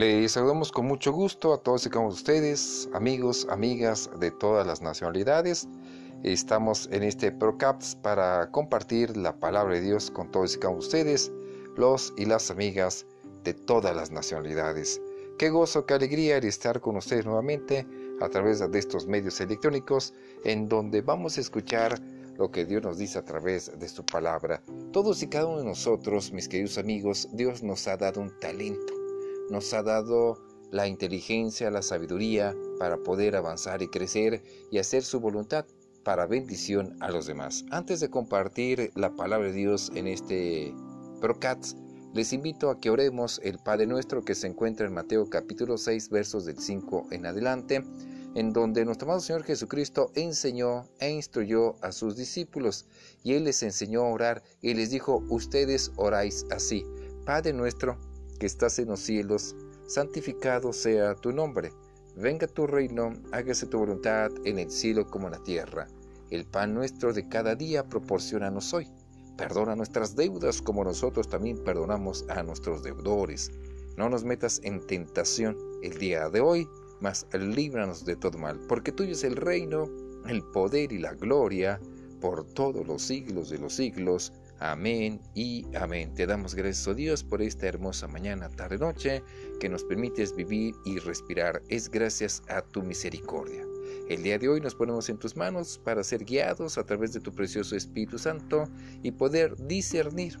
Les 0.00 0.32
saludamos 0.32 0.72
con 0.72 0.86
mucho 0.86 1.12
gusto 1.12 1.52
a 1.52 1.62
todos 1.62 1.84
y 1.84 1.90
cada 1.90 2.00
uno 2.00 2.14
de 2.14 2.16
ustedes, 2.16 2.88
amigos, 2.94 3.46
amigas 3.50 4.08
de 4.18 4.30
todas 4.30 4.66
las 4.66 4.80
nacionalidades. 4.80 5.68
Estamos 6.22 6.88
en 6.90 7.02
este 7.02 7.30
ProCaps 7.30 7.96
para 7.96 8.50
compartir 8.50 9.14
la 9.14 9.36
palabra 9.38 9.74
de 9.74 9.82
Dios 9.82 10.10
con 10.10 10.30
todos 10.30 10.56
y 10.56 10.58
cada 10.58 10.70
uno 10.70 10.80
de 10.80 10.86
ustedes, 10.86 11.30
los 11.76 12.14
y 12.16 12.24
las 12.24 12.50
amigas 12.50 13.04
de 13.44 13.52
todas 13.52 13.94
las 13.94 14.10
nacionalidades. 14.10 15.02
Qué 15.38 15.50
gozo, 15.50 15.84
qué 15.84 15.92
alegría 15.92 16.38
estar 16.38 16.80
con 16.80 16.96
ustedes 16.96 17.26
nuevamente 17.26 17.86
a 18.22 18.28
través 18.30 18.60
de 18.60 18.78
estos 18.78 19.06
medios 19.06 19.38
electrónicos 19.42 20.14
en 20.44 20.66
donde 20.66 21.02
vamos 21.02 21.36
a 21.36 21.42
escuchar 21.42 22.00
lo 22.38 22.50
que 22.50 22.64
Dios 22.64 22.82
nos 22.82 22.96
dice 22.96 23.18
a 23.18 23.24
través 23.26 23.78
de 23.78 23.86
su 23.86 24.02
palabra. 24.06 24.62
Todos 24.92 25.22
y 25.22 25.26
cada 25.28 25.44
uno 25.44 25.58
de 25.58 25.66
nosotros, 25.66 26.32
mis 26.32 26.48
queridos 26.48 26.78
amigos, 26.78 27.28
Dios 27.34 27.62
nos 27.62 27.86
ha 27.86 27.98
dado 27.98 28.22
un 28.22 28.30
talento 28.40 28.99
nos 29.50 29.74
ha 29.74 29.82
dado 29.82 30.38
la 30.70 30.86
inteligencia, 30.86 31.70
la 31.70 31.82
sabiduría 31.82 32.54
para 32.78 32.98
poder 32.98 33.36
avanzar 33.36 33.82
y 33.82 33.88
crecer 33.88 34.42
y 34.70 34.78
hacer 34.78 35.02
su 35.02 35.20
voluntad 35.20 35.66
para 36.04 36.26
bendición 36.26 36.96
a 37.00 37.10
los 37.10 37.26
demás. 37.26 37.64
Antes 37.70 38.00
de 38.00 38.08
compartir 38.08 38.92
la 38.94 39.14
palabra 39.14 39.48
de 39.48 39.54
Dios 39.54 39.90
en 39.94 40.06
este 40.06 40.72
Procats, 41.20 41.76
les 42.14 42.32
invito 42.32 42.70
a 42.70 42.80
que 42.80 42.90
oremos 42.90 43.40
el 43.44 43.58
Padre 43.58 43.86
nuestro 43.86 44.24
que 44.24 44.34
se 44.34 44.46
encuentra 44.46 44.86
en 44.86 44.94
Mateo 44.94 45.28
capítulo 45.28 45.76
6 45.76 46.08
versos 46.10 46.44
del 46.44 46.58
5 46.58 47.08
en 47.10 47.26
adelante, 47.26 47.84
en 48.34 48.52
donde 48.52 48.84
nuestro 48.84 49.06
amado 49.06 49.20
Señor 49.20 49.44
Jesucristo 49.44 50.10
enseñó 50.14 50.88
e 51.00 51.10
instruyó 51.10 51.76
a 51.84 51.92
sus 51.92 52.16
discípulos 52.16 52.86
y 53.22 53.34
Él 53.34 53.44
les 53.44 53.62
enseñó 53.62 54.02
a 54.02 54.10
orar 54.10 54.42
y 54.60 54.74
les 54.74 54.90
dijo, 54.90 55.22
ustedes 55.28 55.92
oráis 55.96 56.46
así, 56.50 56.84
Padre 57.26 57.52
nuestro 57.52 57.98
que 58.40 58.46
estás 58.46 58.78
en 58.78 58.88
los 58.88 59.00
cielos, 59.00 59.54
santificado 59.86 60.72
sea 60.72 61.14
tu 61.14 61.30
nombre. 61.30 61.72
Venga 62.16 62.48
tu 62.48 62.66
reino, 62.66 63.12
hágase 63.32 63.66
tu 63.66 63.78
voluntad 63.78 64.30
en 64.44 64.58
el 64.58 64.70
cielo 64.70 65.06
como 65.06 65.26
en 65.26 65.34
la 65.34 65.42
tierra. 65.44 65.86
El 66.30 66.46
pan 66.46 66.74
nuestro 66.74 67.12
de 67.12 67.28
cada 67.28 67.54
día 67.54 67.86
proporcionanos 67.86 68.72
hoy. 68.72 68.88
Perdona 69.36 69.76
nuestras 69.76 70.16
deudas 70.16 70.62
como 70.62 70.84
nosotros 70.84 71.28
también 71.28 71.62
perdonamos 71.62 72.24
a 72.30 72.42
nuestros 72.42 72.82
deudores. 72.82 73.52
No 73.96 74.08
nos 74.08 74.24
metas 74.24 74.60
en 74.64 74.86
tentación 74.86 75.56
el 75.82 75.98
día 75.98 76.30
de 76.30 76.40
hoy, 76.40 76.66
mas 77.00 77.26
líbranos 77.32 78.06
de 78.06 78.16
todo 78.16 78.38
mal, 78.38 78.58
porque 78.68 78.90
tuyo 78.90 79.12
es 79.12 79.24
el 79.24 79.36
reino, 79.36 79.86
el 80.26 80.42
poder 80.42 80.92
y 80.92 80.98
la 80.98 81.12
gloria 81.12 81.78
por 82.20 82.44
todos 82.54 82.86
los 82.86 83.02
siglos 83.02 83.50
de 83.50 83.58
los 83.58 83.74
siglos. 83.74 84.32
Amén 84.60 85.22
y 85.34 85.64
amén. 85.74 86.12
Te 86.12 86.26
damos 86.26 86.54
gracias, 86.54 86.86
oh 86.86 86.94
Dios, 86.94 87.24
por 87.24 87.40
esta 87.40 87.66
hermosa 87.66 88.06
mañana, 88.08 88.50
tarde, 88.50 88.76
noche 88.76 89.22
que 89.58 89.70
nos 89.70 89.84
permites 89.84 90.36
vivir 90.36 90.74
y 90.84 90.98
respirar. 90.98 91.62
Es 91.70 91.90
gracias 91.90 92.42
a 92.46 92.60
tu 92.60 92.82
misericordia. 92.82 93.64
El 94.10 94.22
día 94.22 94.38
de 94.38 94.50
hoy 94.50 94.60
nos 94.60 94.74
ponemos 94.74 95.08
en 95.08 95.16
tus 95.16 95.34
manos 95.34 95.80
para 95.82 96.04
ser 96.04 96.26
guiados 96.26 96.76
a 96.76 96.84
través 96.84 97.14
de 97.14 97.20
tu 97.20 97.32
precioso 97.32 97.74
Espíritu 97.74 98.18
Santo 98.18 98.64
y 99.02 99.12
poder 99.12 99.56
discernir 99.66 100.36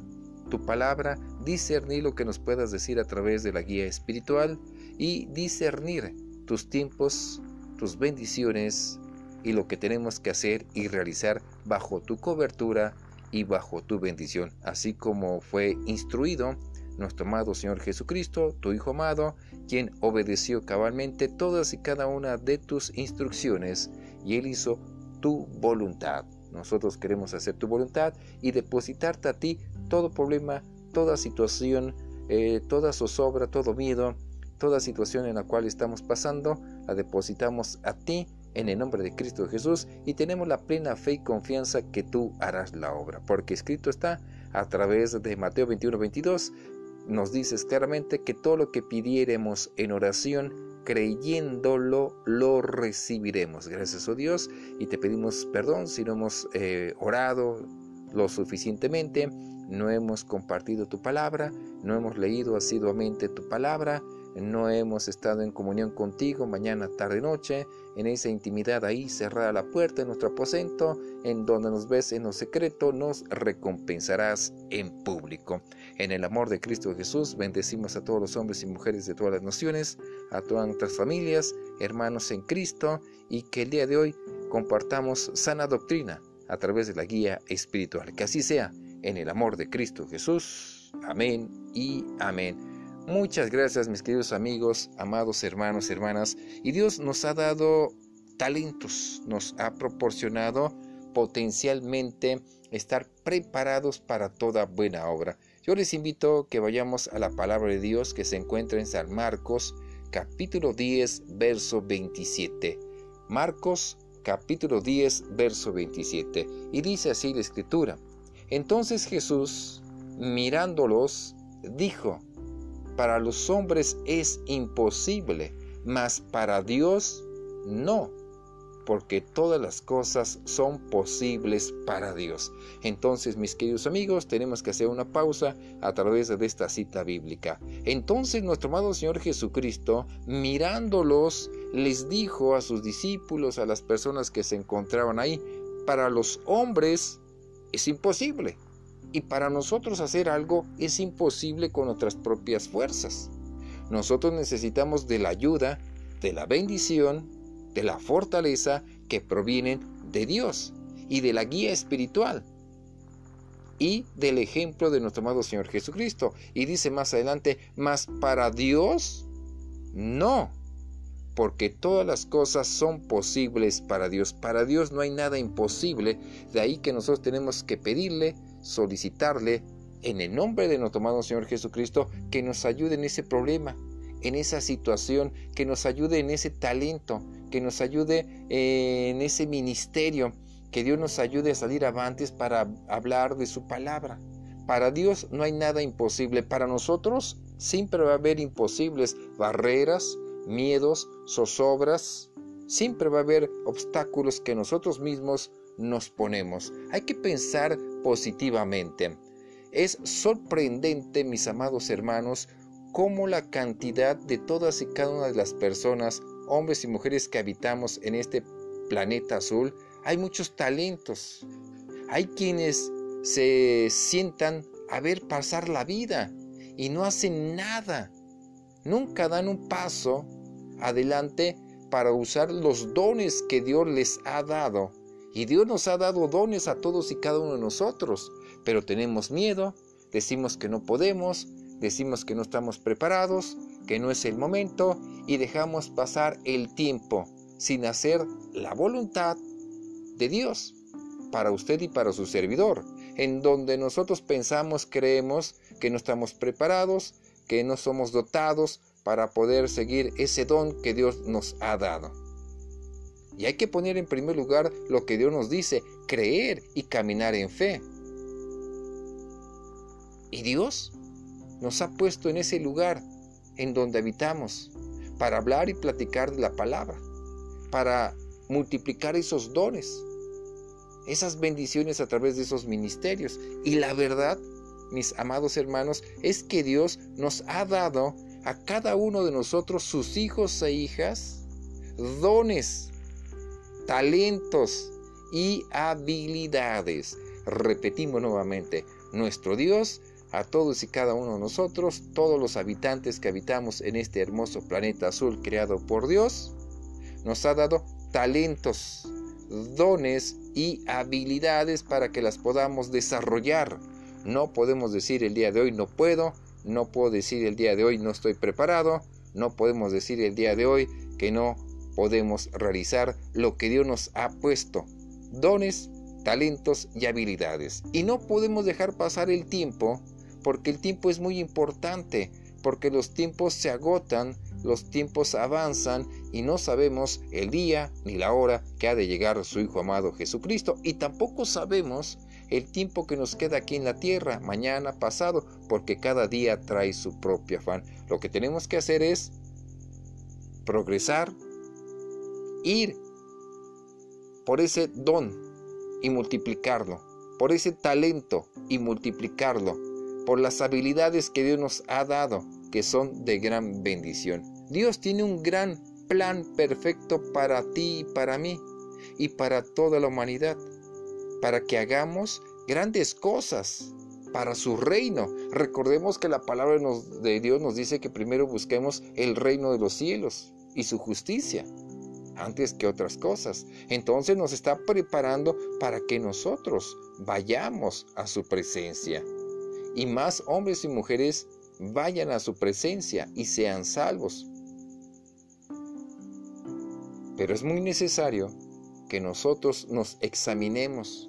tu 0.50 0.60
palabra, 0.66 1.18
discernir 1.46 2.02
lo 2.02 2.14
que 2.14 2.26
nos 2.26 2.38
puedas 2.38 2.70
decir 2.70 3.00
a 3.00 3.04
través 3.04 3.42
de 3.42 3.54
la 3.54 3.62
guía 3.62 3.86
espiritual 3.86 4.60
y 4.98 5.28
discernir 5.32 6.14
tus 6.44 6.68
tiempos, 6.68 7.40
tus 7.78 7.98
bendiciones 7.98 9.00
y 9.44 9.54
lo 9.54 9.66
que 9.66 9.78
tenemos 9.78 10.20
que 10.20 10.28
hacer 10.28 10.66
y 10.74 10.88
realizar 10.88 11.40
bajo 11.64 12.02
tu 12.02 12.18
cobertura 12.18 12.94
y 13.30 13.44
bajo 13.44 13.82
tu 13.82 13.98
bendición, 13.98 14.52
así 14.62 14.94
como 14.94 15.40
fue 15.40 15.76
instruido 15.86 16.56
nuestro 16.98 17.26
amado 17.26 17.54
Señor 17.54 17.80
Jesucristo, 17.80 18.54
tu 18.60 18.72
Hijo 18.72 18.90
amado, 18.90 19.34
quien 19.68 19.90
obedeció 20.00 20.64
cabalmente 20.64 21.28
todas 21.28 21.72
y 21.72 21.78
cada 21.78 22.06
una 22.06 22.36
de 22.36 22.58
tus 22.58 22.96
instrucciones, 22.96 23.90
y 24.24 24.36
Él 24.36 24.46
hizo 24.46 24.78
tu 25.20 25.46
voluntad. 25.60 26.24
Nosotros 26.52 26.96
queremos 26.96 27.32
hacer 27.34 27.54
tu 27.54 27.68
voluntad 27.68 28.14
y 28.42 28.50
depositarte 28.50 29.28
a 29.28 29.32
ti 29.32 29.58
todo 29.88 30.10
problema, 30.10 30.62
toda 30.92 31.16
situación, 31.16 31.94
eh, 32.28 32.60
toda 32.68 32.92
zozobra, 32.92 33.46
todo 33.46 33.74
miedo, 33.74 34.16
toda 34.58 34.80
situación 34.80 35.26
en 35.26 35.36
la 35.36 35.44
cual 35.44 35.66
estamos 35.66 36.02
pasando, 36.02 36.60
la 36.86 36.94
depositamos 36.94 37.78
a 37.82 37.94
ti 37.94 38.26
en 38.54 38.68
el 38.68 38.78
nombre 38.78 39.02
de 39.02 39.14
Cristo 39.14 39.48
Jesús 39.48 39.86
y 40.04 40.14
tenemos 40.14 40.48
la 40.48 40.58
plena 40.58 40.96
fe 40.96 41.12
y 41.12 41.18
confianza 41.18 41.82
que 41.82 42.02
tú 42.02 42.32
harás 42.40 42.74
la 42.74 42.92
obra, 42.92 43.20
porque 43.26 43.54
escrito 43.54 43.90
está 43.90 44.20
a 44.52 44.68
través 44.68 45.20
de 45.22 45.36
Mateo 45.36 45.66
21, 45.66 45.98
22, 45.98 46.52
nos 47.06 47.32
dices 47.32 47.64
claramente 47.64 48.22
que 48.22 48.34
todo 48.34 48.56
lo 48.56 48.70
que 48.72 48.82
pidiéremos 48.82 49.70
en 49.76 49.92
oración, 49.92 50.52
creyéndolo, 50.84 52.14
lo 52.26 52.62
recibiremos. 52.62 53.68
Gracias 53.68 54.08
oh 54.08 54.14
Dios 54.14 54.50
y 54.78 54.86
te 54.86 54.98
pedimos 54.98 55.46
perdón 55.52 55.86
si 55.88 56.04
no 56.04 56.12
hemos 56.12 56.48
eh, 56.54 56.94
orado 56.98 57.64
lo 58.12 58.28
suficientemente, 58.28 59.28
no 59.68 59.88
hemos 59.90 60.24
compartido 60.24 60.86
tu 60.86 61.00
palabra, 61.00 61.52
no 61.82 61.96
hemos 61.96 62.18
leído 62.18 62.56
asiduamente 62.56 63.28
tu 63.28 63.48
palabra, 63.48 64.02
no 64.36 64.70
hemos 64.70 65.08
estado 65.08 65.42
en 65.42 65.50
comunión 65.50 65.90
contigo 65.90 66.46
mañana, 66.46 66.88
tarde, 66.96 67.20
noche, 67.20 67.66
en 67.96 68.06
esa 68.06 68.28
intimidad 68.28 68.84
ahí 68.84 69.08
cerrada 69.08 69.52
la 69.52 69.64
puerta 69.64 70.02
en 70.02 70.08
nuestro 70.08 70.30
aposento, 70.30 70.98
en 71.24 71.44
donde 71.44 71.70
nos 71.70 71.88
ves 71.88 72.12
en 72.12 72.22
lo 72.22 72.32
secreto, 72.32 72.92
nos 72.92 73.24
recompensarás 73.28 74.52
en 74.70 74.90
público. 75.02 75.60
En 75.98 76.12
el 76.12 76.24
amor 76.24 76.48
de 76.48 76.60
Cristo 76.60 76.94
Jesús 76.94 77.36
bendecimos 77.36 77.96
a 77.96 78.04
todos 78.04 78.20
los 78.20 78.36
hombres 78.36 78.62
y 78.62 78.66
mujeres 78.66 79.06
de 79.06 79.14
todas 79.14 79.34
las 79.34 79.42
naciones, 79.42 79.98
a 80.30 80.40
todas 80.40 80.66
nuestras 80.66 80.96
familias, 80.96 81.54
hermanos 81.80 82.30
en 82.30 82.42
Cristo, 82.42 83.00
y 83.28 83.42
que 83.42 83.62
el 83.62 83.70
día 83.70 83.86
de 83.86 83.96
hoy 83.96 84.14
compartamos 84.48 85.30
sana 85.34 85.66
doctrina 85.66 86.20
a 86.48 86.56
través 86.56 86.88
de 86.88 86.94
la 86.94 87.04
guía 87.04 87.40
espiritual. 87.48 88.12
Que 88.14 88.24
así 88.24 88.42
sea, 88.42 88.72
en 89.02 89.16
el 89.16 89.28
amor 89.28 89.56
de 89.56 89.68
Cristo 89.68 90.06
Jesús. 90.08 90.92
Amén 91.04 91.48
y 91.74 92.04
amén. 92.18 92.69
Muchas 93.10 93.50
gracias 93.50 93.88
mis 93.88 94.04
queridos 94.04 94.32
amigos, 94.32 94.88
amados 94.96 95.42
hermanos, 95.42 95.90
hermanas. 95.90 96.36
Y 96.62 96.70
Dios 96.70 97.00
nos 97.00 97.24
ha 97.24 97.34
dado 97.34 97.92
talentos, 98.36 99.20
nos 99.26 99.56
ha 99.58 99.74
proporcionado 99.74 100.72
potencialmente 101.12 102.40
estar 102.70 103.08
preparados 103.24 103.98
para 103.98 104.32
toda 104.32 104.64
buena 104.64 105.08
obra. 105.08 105.36
Yo 105.64 105.74
les 105.74 105.92
invito 105.92 106.46
que 106.48 106.60
vayamos 106.60 107.08
a 107.08 107.18
la 107.18 107.30
palabra 107.30 107.72
de 107.72 107.80
Dios 107.80 108.14
que 108.14 108.24
se 108.24 108.36
encuentra 108.36 108.78
en 108.78 108.86
San 108.86 109.12
Marcos 109.12 109.74
capítulo 110.12 110.72
10 110.72 111.36
verso 111.36 111.82
27. 111.82 112.78
Marcos 113.28 113.98
capítulo 114.22 114.80
10 114.80 115.34
verso 115.34 115.72
27. 115.72 116.46
Y 116.70 116.80
dice 116.80 117.10
así 117.10 117.34
la 117.34 117.40
escritura. 117.40 117.98
Entonces 118.50 119.04
Jesús, 119.04 119.82
mirándolos, 120.16 121.34
dijo, 121.62 122.20
para 123.00 123.18
los 123.18 123.48
hombres 123.48 123.96
es 124.04 124.42
imposible, 124.44 125.54
mas 125.86 126.20
para 126.20 126.60
Dios 126.60 127.24
no, 127.64 128.10
porque 128.84 129.22
todas 129.22 129.58
las 129.58 129.80
cosas 129.80 130.38
son 130.44 130.78
posibles 130.90 131.72
para 131.86 132.12
Dios. 132.12 132.52
Entonces, 132.82 133.38
mis 133.38 133.54
queridos 133.54 133.86
amigos, 133.86 134.28
tenemos 134.28 134.62
que 134.62 134.68
hacer 134.68 134.86
una 134.86 135.10
pausa 135.10 135.56
a 135.80 135.94
través 135.94 136.28
de 136.28 136.44
esta 136.44 136.68
cita 136.68 137.02
bíblica. 137.02 137.58
Entonces, 137.86 138.42
nuestro 138.42 138.68
amado 138.68 138.92
Señor 138.92 139.18
Jesucristo, 139.18 140.06
mirándolos, 140.26 141.50
les 141.72 142.06
dijo 142.10 142.54
a 142.54 142.60
sus 142.60 142.82
discípulos, 142.82 143.58
a 143.58 143.64
las 143.64 143.80
personas 143.80 144.30
que 144.30 144.42
se 144.42 144.56
encontraban 144.56 145.18
ahí, 145.18 145.40
para 145.86 146.10
los 146.10 146.38
hombres 146.44 147.18
es 147.72 147.88
imposible, 147.88 148.58
y 149.12 149.22
para 149.22 149.50
nosotros 149.50 150.00
hacer 150.00 150.28
algo 150.28 150.64
es 150.78 151.00
imposible 151.00 151.70
con 151.70 151.86
nuestras 151.86 152.14
propias 152.14 152.68
fuerzas. 152.68 153.30
Nosotros 153.90 154.32
necesitamos 154.32 155.08
de 155.08 155.18
la 155.18 155.30
ayuda, 155.30 155.78
de 156.20 156.32
la 156.32 156.46
bendición, 156.46 157.28
de 157.74 157.82
la 157.82 157.98
fortaleza 157.98 158.82
que 159.08 159.20
provienen 159.20 159.80
de 160.12 160.26
Dios 160.26 160.72
y 161.08 161.20
de 161.20 161.32
la 161.32 161.44
guía 161.44 161.72
espiritual 161.72 162.44
y 163.80 164.04
del 164.14 164.38
ejemplo 164.38 164.90
de 164.90 165.00
nuestro 165.00 165.22
amado 165.22 165.42
Señor 165.42 165.66
Jesucristo. 165.66 166.34
Y 166.54 166.66
dice 166.66 166.90
más 166.90 167.12
adelante, 167.14 167.58
mas 167.76 168.06
para 168.20 168.50
Dios 168.50 169.26
no, 169.92 170.50
porque 171.34 171.70
todas 171.70 172.06
las 172.06 172.26
cosas 172.26 172.68
son 172.68 173.00
posibles 173.00 173.80
para 173.80 174.08
Dios. 174.08 174.34
Para 174.34 174.64
Dios 174.64 174.92
no 174.92 175.00
hay 175.00 175.10
nada 175.10 175.38
imposible, 175.38 176.18
de 176.52 176.60
ahí 176.60 176.76
que 176.76 176.92
nosotros 176.92 177.22
tenemos 177.22 177.64
que 177.64 177.78
pedirle, 177.78 178.36
solicitarle 178.60 179.62
en 180.02 180.20
el 180.20 180.34
nombre 180.34 180.68
de 180.68 180.78
nuestro 180.78 181.00
amado 181.00 181.22
Señor 181.22 181.46
Jesucristo 181.46 182.08
que 182.30 182.42
nos 182.42 182.64
ayude 182.64 182.94
en 182.94 183.04
ese 183.04 183.22
problema, 183.22 183.76
en 184.22 184.34
esa 184.34 184.60
situación, 184.60 185.32
que 185.54 185.66
nos 185.66 185.86
ayude 185.86 186.18
en 186.18 186.30
ese 186.30 186.50
talento, 186.50 187.22
que 187.50 187.60
nos 187.60 187.80
ayude 187.80 188.26
eh, 188.48 189.10
en 189.10 189.22
ese 189.22 189.46
ministerio, 189.46 190.32
que 190.70 190.84
Dios 190.84 190.98
nos 190.98 191.18
ayude 191.18 191.50
a 191.50 191.54
salir 191.54 191.84
avantes 191.84 192.32
para 192.32 192.72
hablar 192.88 193.36
de 193.36 193.46
su 193.46 193.66
palabra. 193.66 194.18
Para 194.66 194.90
Dios 194.90 195.26
no 195.32 195.42
hay 195.42 195.52
nada 195.52 195.82
imposible, 195.82 196.42
para 196.42 196.66
nosotros 196.66 197.38
Siempre 197.60 198.02
va 198.02 198.12
a 198.12 198.14
haber 198.14 198.40
imposibles, 198.40 199.14
barreras, 199.36 200.16
miedos, 200.46 201.06
zozobras. 201.28 202.30
Siempre 202.66 203.10
va 203.10 203.18
a 203.18 203.22
haber 203.22 203.50
obstáculos 203.66 204.40
que 204.40 204.54
nosotros 204.54 204.98
mismos 204.98 205.52
nos 205.76 206.08
ponemos. 206.08 206.72
Hay 206.90 207.02
que 207.02 207.14
pensar 207.14 207.76
positivamente. 208.02 209.16
Es 209.72 209.98
sorprendente, 210.02 211.24
mis 211.24 211.46
amados 211.46 211.90
hermanos, 211.90 212.48
cómo 212.92 213.26
la 213.26 213.50
cantidad 213.50 214.16
de 214.16 214.38
todas 214.38 214.82
y 214.82 214.86
cada 214.86 215.10
una 215.10 215.26
de 215.28 215.34
las 215.34 215.54
personas, 215.54 216.22
hombres 216.48 216.82
y 216.84 216.88
mujeres 216.88 217.28
que 217.28 217.38
habitamos 217.38 218.00
en 218.02 218.14
este 218.14 218.42
planeta 218.88 219.36
azul, 219.36 219.74
hay 220.04 220.18
muchos 220.18 220.56
talentos. 220.56 221.46
Hay 222.08 222.26
quienes 222.26 222.90
se 223.22 223.88
sientan 223.90 224.64
a 224.88 225.00
ver 225.00 225.26
pasar 225.28 225.68
la 225.68 225.84
vida 225.84 226.32
y 226.76 226.88
no 226.88 227.04
hacen 227.04 227.54
nada. 227.54 228.10
Nunca 228.84 229.28
dan 229.28 229.48
un 229.48 229.68
paso 229.68 230.26
adelante 230.80 231.56
para 231.90 232.12
usar 232.12 232.50
los 232.50 232.94
dones 232.94 233.42
que 233.48 233.60
Dios 233.60 233.86
les 233.86 234.18
ha 234.24 234.42
dado. 234.42 234.92
Y 235.32 235.44
Dios 235.44 235.66
nos 235.66 235.86
ha 235.88 235.96
dado 235.96 236.26
dones 236.28 236.68
a 236.68 236.76
todos 236.76 237.10
y 237.10 237.16
cada 237.16 237.38
uno 237.38 237.54
de 237.54 237.60
nosotros, 237.60 238.32
pero 238.64 238.84
tenemos 238.84 239.30
miedo, 239.30 239.74
decimos 240.10 240.56
que 240.56 240.68
no 240.68 240.82
podemos, 240.82 241.46
decimos 241.78 242.24
que 242.24 242.34
no 242.34 242.42
estamos 242.42 242.78
preparados, 242.78 243.56
que 243.86 243.98
no 243.98 244.10
es 244.10 244.24
el 244.24 244.36
momento 244.36 244.98
y 245.26 245.36
dejamos 245.36 245.88
pasar 245.88 246.38
el 246.44 246.74
tiempo 246.74 247.26
sin 247.58 247.84
hacer 247.84 248.26
la 248.52 248.74
voluntad 248.74 249.36
de 250.16 250.28
Dios 250.28 250.74
para 251.30 251.50
usted 251.52 251.80
y 251.80 251.88
para 251.88 252.12
su 252.12 252.26
servidor, 252.26 252.84
en 253.16 253.40
donde 253.40 253.78
nosotros 253.78 254.22
pensamos, 254.22 254.86
creemos 254.86 255.54
que 255.78 255.90
no 255.90 255.96
estamos 255.96 256.34
preparados, 256.34 257.14
que 257.46 257.62
no 257.64 257.76
somos 257.76 258.12
dotados 258.12 258.80
para 259.04 259.30
poder 259.30 259.68
seguir 259.68 260.12
ese 260.18 260.44
don 260.44 260.80
que 260.82 260.94
Dios 260.94 261.20
nos 261.26 261.56
ha 261.60 261.76
dado. 261.76 262.12
Y 263.40 263.46
hay 263.46 263.54
que 263.54 263.68
poner 263.68 263.96
en 263.96 264.04
primer 264.04 264.36
lugar 264.36 264.70
lo 264.90 265.06
que 265.06 265.16
Dios 265.16 265.32
nos 265.32 265.48
dice, 265.48 265.82
creer 266.06 266.62
y 266.74 266.82
caminar 266.82 267.34
en 267.34 267.48
fe. 267.48 267.80
Y 270.30 270.42
Dios 270.42 270.92
nos 271.62 271.80
ha 271.80 271.90
puesto 271.92 272.28
en 272.28 272.36
ese 272.36 272.60
lugar 272.60 273.02
en 273.56 273.72
donde 273.72 273.98
habitamos 273.98 274.70
para 275.16 275.38
hablar 275.38 275.70
y 275.70 275.74
platicar 275.74 276.30
de 276.32 276.42
la 276.42 276.52
palabra, 276.52 277.00
para 277.70 278.14
multiplicar 278.50 279.16
esos 279.16 279.54
dones, 279.54 280.04
esas 281.06 281.40
bendiciones 281.40 281.98
a 282.02 282.06
través 282.06 282.36
de 282.36 282.42
esos 282.42 282.66
ministerios. 282.66 283.40
Y 283.64 283.76
la 283.76 283.94
verdad, 283.94 284.38
mis 284.92 285.18
amados 285.18 285.56
hermanos, 285.56 286.04
es 286.20 286.42
que 286.42 286.62
Dios 286.62 286.98
nos 287.16 287.42
ha 287.46 287.64
dado 287.64 288.14
a 288.44 288.62
cada 288.64 288.96
uno 288.96 289.24
de 289.24 289.32
nosotros, 289.32 289.82
sus 289.82 290.18
hijos 290.18 290.60
e 290.60 290.72
hijas, 290.72 291.46
dones, 292.20 292.89
talentos 293.90 294.92
y 295.32 295.66
habilidades. 295.72 297.18
Repetimos 297.44 298.22
nuevamente, 298.22 298.84
nuestro 299.12 299.56
Dios 299.56 300.00
a 300.30 300.44
todos 300.44 300.84
y 300.84 300.86
cada 300.86 301.14
uno 301.14 301.34
de 301.34 301.40
nosotros, 301.40 302.04
todos 302.14 302.38
los 302.38 302.56
habitantes 302.56 303.18
que 303.18 303.26
habitamos 303.26 303.80
en 303.80 303.96
este 303.96 304.20
hermoso 304.20 304.60
planeta 304.60 305.08
azul 305.08 305.40
creado 305.42 305.84
por 305.84 306.06
Dios, 306.06 306.52
nos 307.24 307.44
ha 307.46 307.54
dado 307.54 307.84
talentos, 308.12 309.08
dones 309.76 310.36
y 310.54 310.84
habilidades 310.86 311.82
para 311.82 312.12
que 312.12 312.22
las 312.22 312.38
podamos 312.38 312.92
desarrollar. 312.92 313.80
No 314.24 314.52
podemos 314.52 314.92
decir 314.92 315.24
el 315.24 315.34
día 315.34 315.50
de 315.50 315.62
hoy 315.62 315.72
no 315.72 315.88
puedo, 315.88 316.32
no 316.62 316.92
puedo 316.92 317.10
decir 317.10 317.44
el 317.44 317.56
día 317.56 317.74
de 317.74 317.82
hoy 317.82 317.98
no 317.98 318.10
estoy 318.10 318.34
preparado, 318.34 319.02
no 319.34 319.50
podemos 319.56 319.90
decir 319.90 320.20
el 320.20 320.36
día 320.36 320.54
de 320.54 320.66
hoy 320.66 320.88
que 321.18 321.32
no 321.32 321.56
podemos 322.00 322.48
realizar 322.52 323.14
lo 323.34 323.58
que 323.58 323.68
Dios 323.68 323.86
nos 323.86 324.10
ha 324.14 324.30
puesto, 324.30 324.86
dones, 325.32 325.90
talentos 326.24 326.88
y 326.94 327.04
habilidades. 327.04 327.82
Y 327.92 328.04
no 328.04 328.20
podemos 328.20 328.64
dejar 328.64 328.96
pasar 328.96 329.28
el 329.28 329.44
tiempo 329.44 330.00
porque 330.42 330.70
el 330.70 330.78
tiempo 330.78 331.10
es 331.10 331.20
muy 331.20 331.38
importante, 331.38 332.30
porque 332.62 332.90
los 332.90 333.12
tiempos 333.12 333.52
se 333.52 333.68
agotan, 333.68 334.34
los 334.64 334.88
tiempos 334.88 335.34
avanzan 335.34 336.08
y 336.32 336.40
no 336.40 336.56
sabemos 336.56 337.20
el 337.32 337.50
día 337.50 337.92
ni 338.06 338.14
la 338.14 338.32
hora 338.32 338.64
que 338.78 338.88
ha 338.88 338.94
de 338.94 339.06
llegar 339.06 339.44
su 339.44 339.60
Hijo 339.60 339.80
amado 339.80 340.14
Jesucristo 340.14 340.76
y 340.82 340.94
tampoco 340.94 341.44
sabemos 341.44 342.16
el 342.48 342.64
tiempo 342.64 343.06
que 343.06 343.18
nos 343.18 343.36
queda 343.36 343.58
aquí 343.58 343.76
en 343.76 343.84
la 343.84 344.00
tierra, 344.00 344.40
mañana, 344.40 344.94
pasado, 344.94 345.44
porque 345.68 346.00
cada 346.00 346.28
día 346.28 346.62
trae 346.62 346.94
su 346.94 347.20
propio 347.20 347.58
afán. 347.58 347.82
Lo 348.08 348.20
que 348.20 348.30
tenemos 348.30 348.68
que 348.68 348.78
hacer 348.78 349.02
es 349.02 349.32
progresar, 350.64 351.30
ir 352.64 352.96
por 354.44 354.60
ese 354.60 354.88
don 354.88 355.32
y 356.02 356.10
multiplicarlo, 356.10 357.00
por 357.38 357.52
ese 357.52 357.72
talento 357.72 358.48
y 358.68 358.78
multiplicarlo, 358.78 359.76
por 360.26 360.40
las 360.40 360.60
habilidades 360.60 361.30
que 361.30 361.44
Dios 361.44 361.58
nos 361.58 361.82
ha 361.88 362.04
dado, 362.04 362.44
que 362.70 362.82
son 362.82 363.24
de 363.24 363.38
gran 363.38 363.82
bendición. 363.82 364.42
Dios 364.68 365.00
tiene 365.00 365.22
un 365.22 365.42
gran 365.42 365.82
plan 366.08 366.44
perfecto 366.56 367.22
para 367.32 367.62
ti 367.72 368.00
y 368.00 368.04
para 368.12 368.38
mí 368.38 368.58
y 369.18 369.28
para 369.28 369.62
toda 369.62 370.00
la 370.00 370.08
humanidad, 370.08 370.56
para 371.40 371.62
que 371.62 371.78
hagamos 371.78 372.42
grandes 372.66 373.14
cosas 373.14 373.94
para 374.32 374.54
su 374.54 374.76
reino. 374.76 375.26
Recordemos 375.50 376.18
que 376.18 376.28
la 376.28 376.42
palabra 376.42 376.78
de 377.22 377.40
Dios 377.40 377.60
nos 377.60 377.74
dice 377.74 378.00
que 378.00 378.10
primero 378.10 378.46
busquemos 378.46 379.02
el 379.14 379.36
reino 379.36 379.72
de 379.72 379.78
los 379.78 379.92
cielos 379.92 380.52
y 380.74 380.84
su 380.84 380.98
justicia 380.98 381.64
antes 382.36 382.72
que 382.72 382.86
otras 382.86 383.16
cosas. 383.16 383.66
Entonces 383.88 384.36
nos 384.36 384.52
está 384.52 384.78
preparando 384.78 385.56
para 385.78 386.00
que 386.06 386.18
nosotros 386.18 386.96
vayamos 387.18 388.06
a 388.16 388.26
su 388.26 388.42
presencia 388.44 389.22
y 389.94 390.06
más 390.06 390.42
hombres 390.46 390.84
y 390.84 390.88
mujeres 390.88 391.46
vayan 391.78 392.30
a 392.30 392.38
su 392.38 392.54
presencia 392.54 393.28
y 393.34 393.46
sean 393.46 393.84
salvos. 393.84 394.46
Pero 397.36 397.54
es 397.54 397.62
muy 397.62 397.80
necesario 397.80 398.50
que 399.08 399.20
nosotros 399.20 399.88
nos 399.88 400.18
examinemos, 400.20 401.28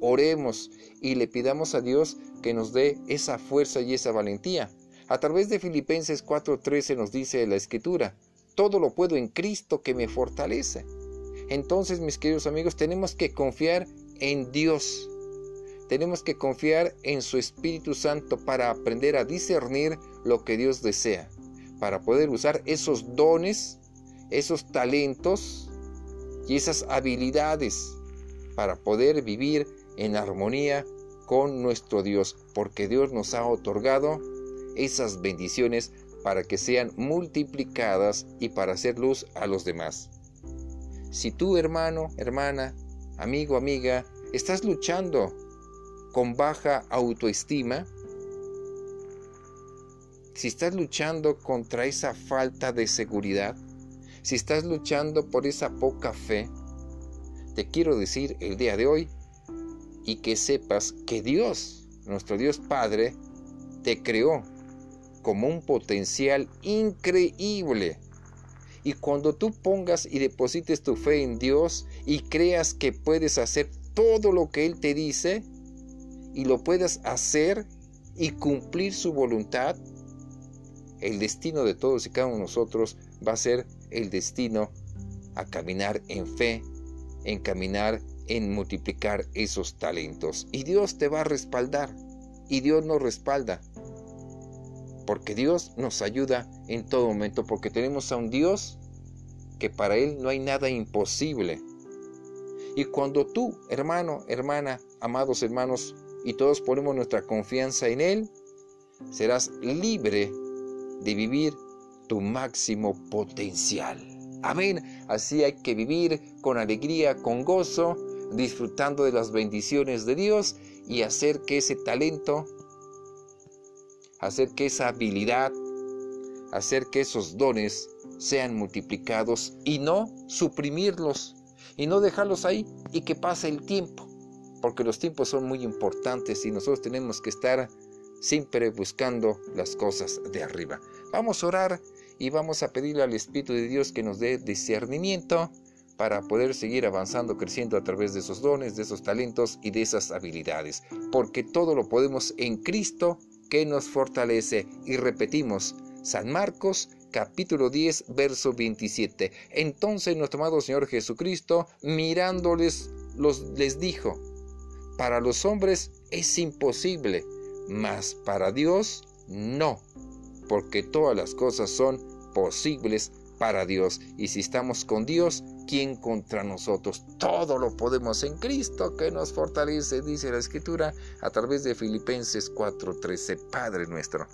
oremos 0.00 0.70
y 1.00 1.14
le 1.14 1.28
pidamos 1.28 1.74
a 1.74 1.80
Dios 1.80 2.16
que 2.42 2.52
nos 2.52 2.72
dé 2.72 2.98
esa 3.08 3.38
fuerza 3.38 3.80
y 3.80 3.94
esa 3.94 4.12
valentía. 4.12 4.70
A 5.08 5.18
través 5.18 5.48
de 5.48 5.60
Filipenses 5.60 6.24
4:13 6.24 6.96
nos 6.96 7.12
dice 7.12 7.46
la 7.46 7.54
escritura, 7.54 8.16
todo 8.56 8.80
lo 8.80 8.92
puedo 8.92 9.16
en 9.16 9.28
Cristo 9.28 9.82
que 9.82 9.94
me 9.94 10.08
fortalece. 10.08 10.84
Entonces, 11.48 12.00
mis 12.00 12.18
queridos 12.18 12.48
amigos, 12.48 12.74
tenemos 12.74 13.14
que 13.14 13.32
confiar 13.32 13.86
en 14.18 14.50
Dios 14.50 15.08
tenemos 15.88 16.22
que 16.22 16.36
confiar 16.36 16.94
en 17.02 17.22
su 17.22 17.38
Espíritu 17.38 17.94
Santo 17.94 18.38
para 18.38 18.70
aprender 18.70 19.16
a 19.16 19.24
discernir 19.24 19.98
lo 20.24 20.44
que 20.44 20.56
Dios 20.56 20.82
desea, 20.82 21.28
para 21.78 22.02
poder 22.02 22.28
usar 22.28 22.62
esos 22.64 23.14
dones, 23.14 23.78
esos 24.30 24.70
talentos 24.72 25.70
y 26.48 26.56
esas 26.56 26.84
habilidades 26.88 27.92
para 28.56 28.76
poder 28.76 29.22
vivir 29.22 29.66
en 29.96 30.16
armonía 30.16 30.84
con 31.26 31.62
nuestro 31.62 32.02
Dios, 32.02 32.36
porque 32.54 32.88
Dios 32.88 33.12
nos 33.12 33.34
ha 33.34 33.46
otorgado 33.46 34.20
esas 34.74 35.20
bendiciones 35.20 35.92
para 36.26 36.42
que 36.42 36.58
sean 36.58 36.90
multiplicadas 36.96 38.26
y 38.40 38.48
para 38.48 38.72
hacer 38.72 38.98
luz 38.98 39.26
a 39.36 39.46
los 39.46 39.64
demás. 39.64 40.10
Si 41.12 41.30
tú, 41.30 41.56
hermano, 41.56 42.08
hermana, 42.16 42.74
amigo, 43.16 43.56
amiga, 43.56 44.04
estás 44.32 44.64
luchando 44.64 45.32
con 46.12 46.34
baja 46.34 46.84
autoestima, 46.90 47.86
si 50.34 50.48
estás 50.48 50.74
luchando 50.74 51.38
contra 51.38 51.86
esa 51.86 52.12
falta 52.12 52.72
de 52.72 52.88
seguridad, 52.88 53.54
si 54.22 54.34
estás 54.34 54.64
luchando 54.64 55.30
por 55.30 55.46
esa 55.46 55.70
poca 55.70 56.12
fe, 56.12 56.50
te 57.54 57.68
quiero 57.68 57.96
decir 57.96 58.36
el 58.40 58.56
día 58.56 58.76
de 58.76 58.88
hoy 58.88 59.08
y 60.04 60.16
que 60.16 60.34
sepas 60.34 60.90
que 61.06 61.22
Dios, 61.22 61.86
nuestro 62.04 62.36
Dios 62.36 62.58
Padre, 62.58 63.14
te 63.84 64.02
creó 64.02 64.42
como 65.26 65.48
un 65.48 65.60
potencial 65.60 66.48
increíble. 66.62 67.98
Y 68.84 68.92
cuando 68.92 69.34
tú 69.34 69.50
pongas 69.50 70.06
y 70.06 70.20
deposites 70.20 70.84
tu 70.84 70.94
fe 70.94 71.24
en 71.24 71.40
Dios 71.40 71.84
y 72.04 72.20
creas 72.20 72.74
que 72.74 72.92
puedes 72.92 73.36
hacer 73.36 73.68
todo 73.94 74.30
lo 74.30 74.50
que 74.50 74.66
Él 74.66 74.78
te 74.78 74.94
dice, 74.94 75.42
y 76.32 76.44
lo 76.44 76.62
puedas 76.62 77.00
hacer 77.02 77.66
y 78.14 78.30
cumplir 78.30 78.94
su 78.94 79.12
voluntad, 79.12 79.74
el 81.00 81.18
destino 81.18 81.64
de 81.64 81.74
todos 81.74 82.06
y 82.06 82.10
cada 82.10 82.28
uno 82.28 82.36
de 82.36 82.42
nosotros 82.42 82.96
va 83.26 83.32
a 83.32 83.36
ser 83.36 83.66
el 83.90 84.10
destino 84.10 84.70
a 85.34 85.44
caminar 85.44 86.02
en 86.06 86.24
fe, 86.24 86.62
en 87.24 87.40
caminar 87.40 88.00
en 88.28 88.54
multiplicar 88.54 89.26
esos 89.34 89.74
talentos. 89.74 90.46
Y 90.52 90.62
Dios 90.62 90.98
te 90.98 91.08
va 91.08 91.22
a 91.22 91.24
respaldar. 91.24 91.92
Y 92.48 92.60
Dios 92.60 92.84
nos 92.84 93.02
respalda. 93.02 93.60
Porque 95.06 95.34
Dios 95.34 95.72
nos 95.76 96.02
ayuda 96.02 96.50
en 96.68 96.86
todo 96.86 97.08
momento, 97.08 97.44
porque 97.46 97.70
tenemos 97.70 98.12
a 98.12 98.16
un 98.16 98.30
Dios 98.30 98.78
que 99.58 99.70
para 99.70 99.96
Él 99.96 100.18
no 100.20 100.28
hay 100.28 100.38
nada 100.38 100.68
imposible. 100.68 101.60
Y 102.74 102.84
cuando 102.84 103.26
tú, 103.26 103.58
hermano, 103.70 104.24
hermana, 104.28 104.80
amados 105.00 105.42
hermanos, 105.42 105.94
y 106.24 106.34
todos 106.34 106.60
ponemos 106.60 106.94
nuestra 106.94 107.22
confianza 107.22 107.88
en 107.88 108.00
Él, 108.00 108.30
serás 109.10 109.50
libre 109.62 110.30
de 111.00 111.14
vivir 111.14 111.54
tu 112.08 112.20
máximo 112.20 112.94
potencial. 113.10 113.98
Amén. 114.42 114.82
Así 115.08 115.42
hay 115.44 115.54
que 115.54 115.74
vivir 115.74 116.20
con 116.40 116.58
alegría, 116.58 117.16
con 117.16 117.44
gozo, 117.44 117.96
disfrutando 118.32 119.04
de 119.04 119.12
las 119.12 119.30
bendiciones 119.30 120.04
de 120.04 120.14
Dios 120.14 120.56
y 120.88 121.02
hacer 121.02 121.42
que 121.42 121.58
ese 121.58 121.76
talento, 121.76 122.44
hacer 124.26 124.50
que 124.50 124.66
esa 124.66 124.88
habilidad, 124.88 125.52
hacer 126.52 126.86
que 126.86 127.00
esos 127.00 127.36
dones 127.36 127.88
sean 128.18 128.56
multiplicados 128.56 129.54
y 129.64 129.78
no 129.78 130.12
suprimirlos 130.26 131.36
y 131.76 131.86
no 131.86 132.00
dejarlos 132.00 132.44
ahí 132.44 132.66
y 132.92 133.02
que 133.02 133.14
pase 133.14 133.48
el 133.48 133.62
tiempo, 133.62 134.08
porque 134.62 134.84
los 134.84 134.98
tiempos 134.98 135.28
son 135.28 135.46
muy 135.46 135.62
importantes 135.62 136.44
y 136.44 136.50
nosotros 136.50 136.82
tenemos 136.82 137.20
que 137.20 137.30
estar 137.30 137.68
siempre 138.20 138.70
buscando 138.70 139.38
las 139.54 139.76
cosas 139.76 140.20
de 140.32 140.42
arriba. 140.42 140.80
Vamos 141.12 141.42
a 141.42 141.46
orar 141.48 141.80
y 142.18 142.30
vamos 142.30 142.62
a 142.62 142.72
pedirle 142.72 143.02
al 143.02 143.12
Espíritu 143.12 143.52
de 143.52 143.68
Dios 143.68 143.92
que 143.92 144.02
nos 144.02 144.18
dé 144.18 144.38
discernimiento 144.38 145.50
para 145.96 146.22
poder 146.22 146.54
seguir 146.54 146.86
avanzando, 146.86 147.36
creciendo 147.36 147.76
a 147.76 147.84
través 147.84 148.14
de 148.14 148.20
esos 148.20 148.42
dones, 148.42 148.76
de 148.76 148.82
esos 148.82 149.02
talentos 149.02 149.58
y 149.62 149.70
de 149.70 149.82
esas 149.82 150.10
habilidades, 150.10 150.82
porque 151.10 151.42
todo 151.42 151.74
lo 151.74 151.88
podemos 151.88 152.34
en 152.36 152.58
Cristo 152.58 153.18
que 153.48 153.66
nos 153.66 153.88
fortalece. 153.88 154.66
Y 154.84 154.96
repetimos, 154.96 155.74
San 156.02 156.30
Marcos 156.30 156.88
capítulo 157.10 157.70
10, 157.70 158.04
verso 158.08 158.52
27. 158.52 159.32
Entonces 159.50 160.16
nuestro 160.16 160.40
amado 160.40 160.60
Señor 160.60 160.86
Jesucristo, 160.86 161.66
mirándoles, 161.82 162.90
los, 163.16 163.40
les 163.56 163.80
dijo, 163.80 164.20
para 164.98 165.20
los 165.20 165.44
hombres 165.44 165.90
es 166.10 166.38
imposible, 166.38 167.24
mas 167.68 168.14
para 168.14 168.52
Dios 168.52 169.04
no, 169.28 169.80
porque 170.48 170.82
todas 170.82 171.16
las 171.16 171.34
cosas 171.34 171.70
son 171.70 172.00
posibles 172.34 173.12
para 173.38 173.66
Dios. 173.66 174.00
Y 174.16 174.28
si 174.28 174.40
estamos 174.40 174.84
con 174.84 175.06
Dios, 175.06 175.42
¿quién 175.66 175.96
contra 175.96 176.44
nosotros? 176.44 177.04
Todo 177.18 177.58
lo 177.58 177.76
podemos 177.76 178.22
en 178.22 178.36
Cristo 178.38 178.96
que 178.96 179.10
nos 179.10 179.32
fortalece, 179.32 180.00
dice 180.00 180.30
la 180.30 180.38
Escritura 180.38 180.94
a 181.20 181.30
través 181.30 181.64
de 181.64 181.74
Filipenses 181.74 182.50
4:13. 182.54 183.36
Padre 183.50 183.86
nuestro, 183.86 184.26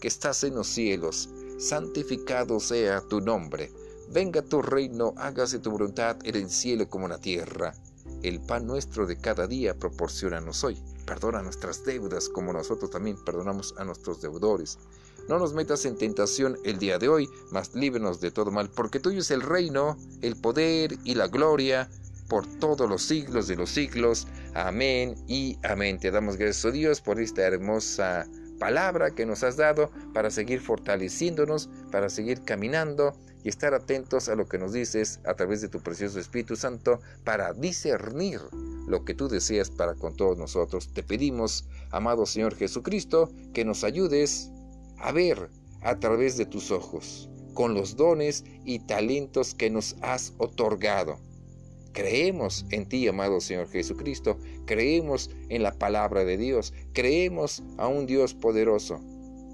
que 0.00 0.08
estás 0.08 0.44
en 0.44 0.56
los 0.56 0.66
cielos, 0.66 1.28
santificado 1.58 2.60
sea 2.60 3.00
tu 3.00 3.20
nombre. 3.20 3.72
Venga 4.10 4.42
tu 4.42 4.60
reino, 4.60 5.14
hágase 5.16 5.60
tu 5.60 5.70
voluntad 5.70 6.16
en 6.24 6.34
el 6.34 6.50
cielo 6.50 6.88
como 6.88 7.06
en 7.06 7.12
la 7.12 7.18
tierra. 7.18 7.74
El 8.22 8.40
pan 8.40 8.66
nuestro 8.66 9.06
de 9.06 9.16
cada 9.16 9.46
día 9.46 9.78
proporcionanos 9.78 10.64
hoy. 10.64 10.82
Perdona 11.06 11.42
nuestras 11.42 11.84
deudas 11.84 12.28
como 12.28 12.52
nosotros 12.52 12.90
también 12.90 13.16
perdonamos 13.24 13.74
a 13.78 13.84
nuestros 13.84 14.20
deudores. 14.20 14.78
No 15.30 15.38
nos 15.38 15.54
metas 15.54 15.84
en 15.84 15.96
tentación 15.96 16.58
el 16.64 16.80
día 16.80 16.98
de 16.98 17.08
hoy, 17.08 17.28
mas 17.52 17.72
líbranos 17.76 18.20
de 18.20 18.32
todo 18.32 18.50
mal, 18.50 18.68
porque 18.68 18.98
tuyo 18.98 19.20
es 19.20 19.30
el 19.30 19.42
reino, 19.42 19.96
el 20.22 20.34
poder 20.34 20.98
y 21.04 21.14
la 21.14 21.28
gloria 21.28 21.88
por 22.28 22.44
todos 22.58 22.90
los 22.90 23.02
siglos 23.04 23.46
de 23.46 23.54
los 23.54 23.70
siglos. 23.70 24.26
Amén 24.54 25.14
y 25.28 25.56
amén. 25.62 26.00
Te 26.00 26.10
damos 26.10 26.36
gracias, 26.36 26.64
a 26.64 26.68
oh 26.68 26.72
Dios, 26.72 27.00
por 27.00 27.20
esta 27.20 27.42
hermosa 27.42 28.26
palabra 28.58 29.12
que 29.12 29.24
nos 29.24 29.44
has 29.44 29.56
dado 29.56 29.92
para 30.12 30.32
seguir 30.32 30.60
fortaleciéndonos, 30.60 31.70
para 31.92 32.08
seguir 32.10 32.42
caminando 32.42 33.12
y 33.44 33.50
estar 33.50 33.72
atentos 33.72 34.28
a 34.28 34.34
lo 34.34 34.48
que 34.48 34.58
nos 34.58 34.72
dices 34.72 35.20
a 35.24 35.34
través 35.34 35.60
de 35.60 35.68
tu 35.68 35.78
precioso 35.78 36.18
Espíritu 36.18 36.56
Santo 36.56 37.00
para 37.22 37.52
discernir 37.52 38.40
lo 38.88 39.04
que 39.04 39.14
tú 39.14 39.28
deseas 39.28 39.70
para 39.70 39.94
con 39.94 40.16
todos 40.16 40.36
nosotros. 40.36 40.92
Te 40.92 41.04
pedimos, 41.04 41.66
amado 41.92 42.26
Señor 42.26 42.56
Jesucristo, 42.56 43.30
que 43.54 43.64
nos 43.64 43.84
ayudes 43.84 44.50
a 45.00 45.12
ver 45.12 45.48
a 45.82 45.98
través 45.98 46.36
de 46.36 46.46
tus 46.46 46.70
ojos, 46.70 47.28
con 47.54 47.74
los 47.74 47.96
dones 47.96 48.44
y 48.64 48.80
talentos 48.80 49.54
que 49.54 49.70
nos 49.70 49.96
has 50.02 50.34
otorgado. 50.38 51.18
Creemos 51.92 52.66
en 52.70 52.88
ti, 52.88 53.08
amado 53.08 53.40
Señor 53.40 53.68
Jesucristo, 53.68 54.38
creemos 54.66 55.30
en 55.48 55.62
la 55.62 55.72
palabra 55.72 56.24
de 56.24 56.36
Dios, 56.36 56.72
creemos 56.92 57.62
a 57.78 57.88
un 57.88 58.06
Dios 58.06 58.34
poderoso 58.34 59.00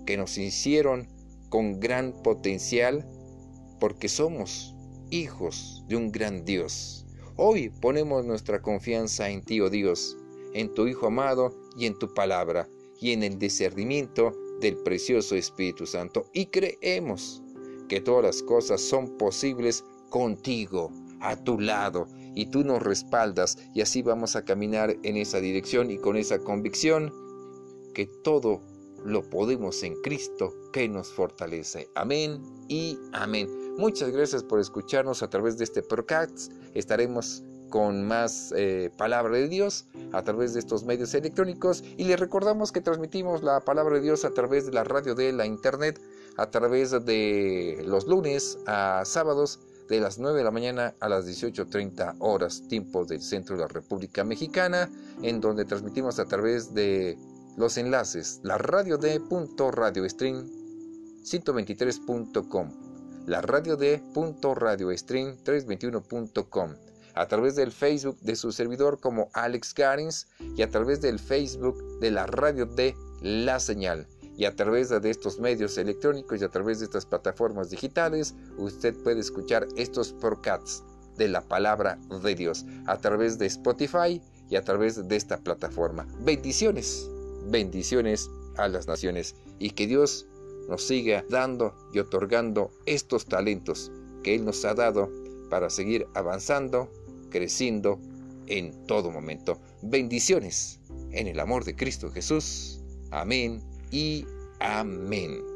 que 0.04 0.16
nos 0.16 0.36
hicieron 0.36 1.08
con 1.48 1.80
gran 1.80 2.12
potencial 2.22 3.08
porque 3.80 4.08
somos 4.08 4.74
hijos 5.10 5.84
de 5.88 5.96
un 5.96 6.12
gran 6.12 6.44
Dios. 6.44 7.06
Hoy 7.36 7.70
ponemos 7.80 8.24
nuestra 8.24 8.60
confianza 8.60 9.30
en 9.30 9.42
ti, 9.42 9.60
oh 9.60 9.70
Dios, 9.70 10.16
en 10.54 10.72
tu 10.74 10.86
Hijo 10.86 11.06
amado 11.06 11.54
y 11.78 11.86
en 11.86 11.98
tu 11.98 12.12
palabra 12.12 12.68
y 13.00 13.12
en 13.12 13.22
el 13.22 13.38
discernimiento 13.38 14.32
del 14.60 14.76
precioso 14.78 15.34
Espíritu 15.34 15.86
Santo 15.86 16.26
y 16.32 16.46
creemos 16.46 17.42
que 17.88 18.00
todas 18.00 18.24
las 18.24 18.42
cosas 18.42 18.80
son 18.80 19.16
posibles 19.16 19.84
contigo, 20.10 20.90
a 21.20 21.36
tu 21.36 21.58
lado, 21.58 22.06
y 22.34 22.46
tú 22.46 22.62
nos 22.62 22.82
respaldas 22.82 23.56
y 23.74 23.80
así 23.80 24.02
vamos 24.02 24.36
a 24.36 24.44
caminar 24.44 24.96
en 25.02 25.16
esa 25.16 25.40
dirección 25.40 25.90
y 25.90 25.98
con 25.98 26.16
esa 26.16 26.38
convicción 26.38 27.12
que 27.94 28.06
todo 28.22 28.60
lo 29.04 29.22
podemos 29.22 29.82
en 29.82 29.94
Cristo 30.02 30.52
que 30.72 30.88
nos 30.88 31.08
fortalece. 31.08 31.88
Amén 31.94 32.42
y 32.68 32.98
amén. 33.12 33.48
Muchas 33.78 34.10
gracias 34.10 34.42
por 34.42 34.60
escucharnos 34.60 35.22
a 35.22 35.30
través 35.30 35.56
de 35.56 35.64
este 35.64 35.82
podcast. 35.82 36.52
Estaremos 36.74 37.42
con 37.70 38.06
más 38.06 38.52
eh, 38.56 38.90
palabra 38.96 39.36
de 39.36 39.48
Dios 39.48 39.86
a 40.12 40.22
través 40.22 40.54
de 40.54 40.60
estos 40.60 40.84
medios 40.84 41.14
electrónicos. 41.14 41.84
Y 41.96 42.04
les 42.04 42.18
recordamos 42.18 42.72
que 42.72 42.80
transmitimos 42.80 43.42
la 43.42 43.60
palabra 43.60 43.96
de 43.96 44.02
Dios 44.02 44.24
a 44.24 44.30
través 44.30 44.66
de 44.66 44.72
la 44.72 44.84
radio 44.84 45.14
de 45.14 45.32
la 45.32 45.46
internet 45.46 46.00
a 46.36 46.50
través 46.50 46.90
de 47.04 47.82
los 47.86 48.06
lunes 48.06 48.58
a 48.66 49.02
sábados 49.04 49.60
de 49.88 50.00
las 50.00 50.18
9 50.18 50.38
de 50.38 50.44
la 50.44 50.50
mañana 50.50 50.94
a 51.00 51.08
las 51.08 51.26
18.30 51.26 52.16
horas 52.18 52.66
tiempo 52.68 53.04
del 53.04 53.22
centro 53.22 53.56
de 53.56 53.62
la 53.62 53.68
República 53.68 54.24
Mexicana 54.24 54.90
en 55.22 55.40
donde 55.40 55.64
transmitimos 55.64 56.18
a 56.18 56.26
través 56.26 56.74
de 56.74 57.16
los 57.56 57.78
enlaces 57.78 58.40
la 58.42 58.58
radio 58.58 58.98
de 58.98 59.20
punto 59.20 59.70
radio 59.70 60.08
stream 60.08 60.46
123.com 61.22 62.70
la 63.26 63.40
radio 63.40 63.76
de 63.76 64.02
punto 64.12 64.54
radio 64.54 64.96
stream 64.96 65.36
321.com 65.44 66.85
a 67.16 67.26
través 67.26 67.56
del 67.56 67.72
Facebook 67.72 68.18
de 68.20 68.36
su 68.36 68.52
servidor 68.52 69.00
como 69.00 69.30
Alex 69.32 69.74
Garins 69.74 70.28
y 70.56 70.62
a 70.62 70.70
través 70.70 71.00
del 71.00 71.18
Facebook 71.18 71.82
de 71.98 72.10
la 72.10 72.26
radio 72.26 72.66
de 72.66 72.94
La 73.22 73.58
Señal. 73.58 74.06
Y 74.36 74.44
a 74.44 74.54
través 74.54 74.90
de 74.90 75.10
estos 75.10 75.40
medios 75.40 75.78
electrónicos 75.78 76.40
y 76.40 76.44
a 76.44 76.50
través 76.50 76.78
de 76.78 76.84
estas 76.84 77.06
plataformas 77.06 77.70
digitales, 77.70 78.34
usted 78.58 78.94
puede 79.02 79.20
escuchar 79.20 79.66
estos 79.76 80.12
podcasts 80.12 80.84
de 81.16 81.28
la 81.28 81.40
palabra 81.40 81.98
de 82.22 82.34
Dios 82.34 82.66
a 82.86 82.98
través 82.98 83.38
de 83.38 83.46
Spotify 83.46 84.20
y 84.50 84.56
a 84.56 84.62
través 84.62 85.08
de 85.08 85.16
esta 85.16 85.38
plataforma. 85.38 86.06
Bendiciones, 86.20 87.08
bendiciones 87.46 88.28
a 88.58 88.68
las 88.68 88.86
naciones 88.86 89.34
y 89.58 89.70
que 89.70 89.86
Dios 89.86 90.26
nos 90.68 90.82
siga 90.82 91.24
dando 91.30 91.74
y 91.94 91.98
otorgando 91.98 92.70
estos 92.84 93.24
talentos 93.24 93.90
que 94.22 94.34
Él 94.34 94.44
nos 94.44 94.66
ha 94.66 94.74
dado 94.74 95.10
para 95.48 95.70
seguir 95.70 96.06
avanzando 96.14 96.90
creciendo 97.36 98.00
en 98.46 98.86
todo 98.86 99.10
momento. 99.10 99.60
Bendiciones 99.82 100.80
en 101.10 101.26
el 101.26 101.38
amor 101.38 101.64
de 101.64 101.76
Cristo 101.76 102.10
Jesús. 102.10 102.80
Amén 103.10 103.60
y 103.90 104.24
amén. 104.58 105.55